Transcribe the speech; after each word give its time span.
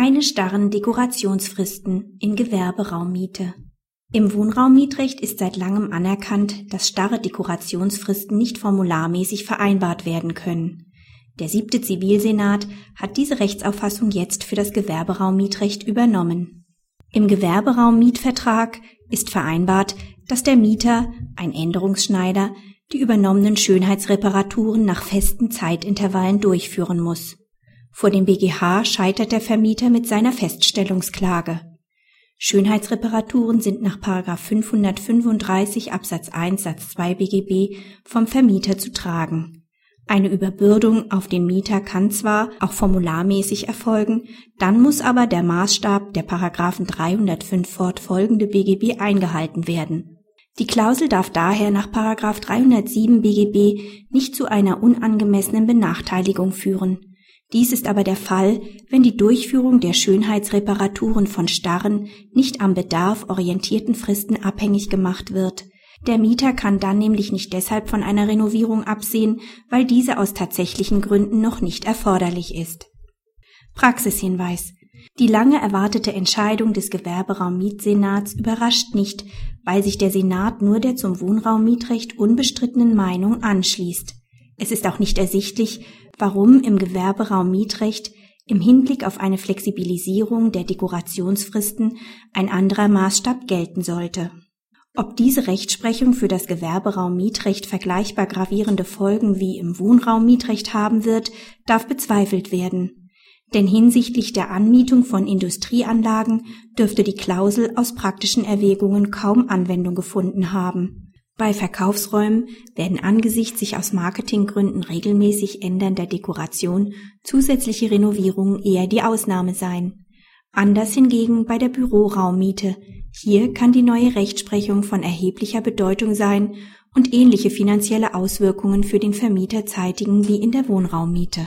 Keine 0.00 0.22
starren 0.22 0.70
Dekorationsfristen 0.70 2.18
in 2.20 2.36
Gewerberaummiete. 2.36 3.54
Im 4.12 4.32
Wohnraummietrecht 4.32 5.20
ist 5.20 5.40
seit 5.40 5.56
langem 5.56 5.92
anerkannt, 5.92 6.72
dass 6.72 6.86
starre 6.86 7.18
Dekorationsfristen 7.18 8.38
nicht 8.38 8.58
formularmäßig 8.58 9.44
vereinbart 9.44 10.06
werden 10.06 10.34
können. 10.34 10.92
Der 11.40 11.48
siebte 11.48 11.80
Zivilsenat 11.80 12.68
hat 12.94 13.16
diese 13.16 13.40
Rechtsauffassung 13.40 14.12
jetzt 14.12 14.44
für 14.44 14.54
das 14.54 14.72
Gewerberaummietrecht 14.72 15.82
übernommen. 15.82 16.64
Im 17.10 17.26
Gewerberaummietvertrag 17.26 18.80
ist 19.10 19.30
vereinbart, 19.30 19.96
dass 20.28 20.44
der 20.44 20.54
Mieter, 20.54 21.12
ein 21.34 21.52
Änderungsschneider, 21.52 22.54
die 22.92 23.00
übernommenen 23.00 23.56
Schönheitsreparaturen 23.56 24.84
nach 24.84 25.02
festen 25.02 25.50
Zeitintervallen 25.50 26.40
durchführen 26.40 27.00
muss. 27.00 27.36
Vor 27.90 28.10
dem 28.10 28.24
BGH 28.24 28.84
scheitert 28.84 29.32
der 29.32 29.40
Vermieter 29.40 29.90
mit 29.90 30.06
seiner 30.06 30.32
Feststellungsklage. 30.32 31.60
Schönheitsreparaturen 32.36 33.60
sind 33.60 33.82
nach 33.82 33.98
535 33.98 35.92
Absatz 35.92 36.28
1 36.28 36.62
Satz 36.62 36.90
2 36.90 37.14
BGB 37.14 37.76
vom 38.04 38.28
Vermieter 38.28 38.78
zu 38.78 38.92
tragen. 38.92 39.64
Eine 40.06 40.28
Überbürdung 40.28 41.10
auf 41.10 41.26
den 41.28 41.44
Mieter 41.44 41.80
kann 41.80 42.10
zwar 42.10 42.50
auch 42.60 42.72
formularmäßig 42.72 43.68
erfolgen, 43.68 44.28
dann 44.58 44.80
muss 44.80 45.00
aber 45.00 45.26
der 45.26 45.42
Maßstab 45.42 46.14
der 46.14 46.22
Paragraphen 46.22 46.86
305 46.86 47.68
fortfolgende 47.68 48.46
BGB 48.46 49.00
eingehalten 49.00 49.66
werden. 49.66 50.18
Die 50.58 50.66
Klausel 50.66 51.08
darf 51.08 51.30
daher 51.30 51.70
nach 51.70 51.86
307 51.86 53.20
BGB 53.20 54.08
nicht 54.10 54.34
zu 54.34 54.46
einer 54.46 54.82
unangemessenen 54.82 55.66
Benachteiligung 55.66 56.52
führen. 56.52 57.07
Dies 57.52 57.72
ist 57.72 57.86
aber 57.86 58.04
der 58.04 58.16
Fall, 58.16 58.60
wenn 58.90 59.02
die 59.02 59.16
Durchführung 59.16 59.80
der 59.80 59.94
Schönheitsreparaturen 59.94 61.26
von 61.26 61.48
starren, 61.48 62.08
nicht 62.32 62.60
am 62.60 62.74
Bedarf 62.74 63.24
orientierten 63.28 63.94
Fristen 63.94 64.42
abhängig 64.42 64.90
gemacht 64.90 65.32
wird. 65.32 65.64
Der 66.06 66.18
Mieter 66.18 66.52
kann 66.52 66.78
dann 66.78 66.98
nämlich 66.98 67.32
nicht 67.32 67.52
deshalb 67.52 67.88
von 67.88 68.02
einer 68.02 68.28
Renovierung 68.28 68.84
absehen, 68.84 69.40
weil 69.70 69.84
diese 69.84 70.18
aus 70.18 70.34
tatsächlichen 70.34 71.00
Gründen 71.00 71.40
noch 71.40 71.60
nicht 71.60 71.86
erforderlich 71.86 72.54
ist. 72.54 72.86
Praxishinweis. 73.74 74.74
Die 75.18 75.26
lange 75.26 75.60
erwartete 75.60 76.12
Entscheidung 76.12 76.72
des 76.72 76.90
Gewerberaummietsenats 76.90 78.34
überrascht 78.34 78.94
nicht, 78.94 79.24
weil 79.64 79.82
sich 79.82 79.98
der 79.98 80.10
Senat 80.10 80.62
nur 80.62 80.80
der 80.80 80.96
zum 80.96 81.20
Wohnraummietrecht 81.20 82.18
unbestrittenen 82.18 82.94
Meinung 82.94 83.42
anschließt. 83.42 84.14
Es 84.58 84.72
ist 84.72 84.86
auch 84.86 84.98
nicht 84.98 85.18
ersichtlich, 85.18 85.86
warum 86.18 86.60
im 86.60 86.78
Gewerberaum 86.78 87.50
Mietrecht 87.50 88.12
im 88.46 88.60
Hinblick 88.60 89.04
auf 89.04 89.20
eine 89.20 89.38
Flexibilisierung 89.38 90.52
der 90.52 90.64
Dekorationsfristen 90.64 91.98
ein 92.32 92.48
anderer 92.48 92.88
Maßstab 92.88 93.46
gelten 93.46 93.82
sollte. 93.82 94.30
Ob 94.96 95.16
diese 95.16 95.46
Rechtsprechung 95.46 96.12
für 96.12 96.28
das 96.28 96.46
Gewerberaum 96.46 97.14
Mietrecht 97.14 97.66
vergleichbar 97.66 98.26
gravierende 98.26 98.84
Folgen 98.84 99.38
wie 99.38 99.58
im 99.58 99.78
Wohnraum 99.78 100.24
Mietrecht 100.24 100.74
haben 100.74 101.04
wird, 101.04 101.30
darf 101.66 101.86
bezweifelt 101.86 102.50
werden. 102.50 103.10
Denn 103.54 103.66
hinsichtlich 103.66 104.32
der 104.32 104.50
Anmietung 104.50 105.04
von 105.04 105.26
Industrieanlagen 105.26 106.46
dürfte 106.78 107.04
die 107.04 107.14
Klausel 107.14 107.72
aus 107.76 107.94
praktischen 107.94 108.44
Erwägungen 108.44 109.10
kaum 109.10 109.48
Anwendung 109.48 109.94
gefunden 109.94 110.52
haben. 110.52 111.07
Bei 111.38 111.54
Verkaufsräumen 111.54 112.48
werden 112.74 112.98
angesichts 112.98 113.60
sich 113.60 113.76
aus 113.76 113.92
Marketinggründen 113.92 114.82
regelmäßig 114.82 115.62
ändernder 115.62 116.04
Dekoration 116.04 116.94
zusätzliche 117.22 117.92
Renovierungen 117.92 118.60
eher 118.60 118.88
die 118.88 119.02
Ausnahme 119.02 119.54
sein. 119.54 120.04
Anders 120.50 120.94
hingegen 120.94 121.44
bei 121.44 121.56
der 121.56 121.68
Büroraummiete. 121.68 122.76
Hier 123.12 123.54
kann 123.54 123.70
die 123.70 123.82
neue 123.82 124.16
Rechtsprechung 124.16 124.82
von 124.82 125.04
erheblicher 125.04 125.60
Bedeutung 125.60 126.16
sein 126.16 126.56
und 126.96 127.14
ähnliche 127.14 127.50
finanzielle 127.50 128.14
Auswirkungen 128.14 128.82
für 128.82 128.98
den 128.98 129.14
Vermieter 129.14 129.64
zeitigen 129.64 130.26
wie 130.26 130.42
in 130.42 130.50
der 130.50 130.68
Wohnraummiete 130.68 131.46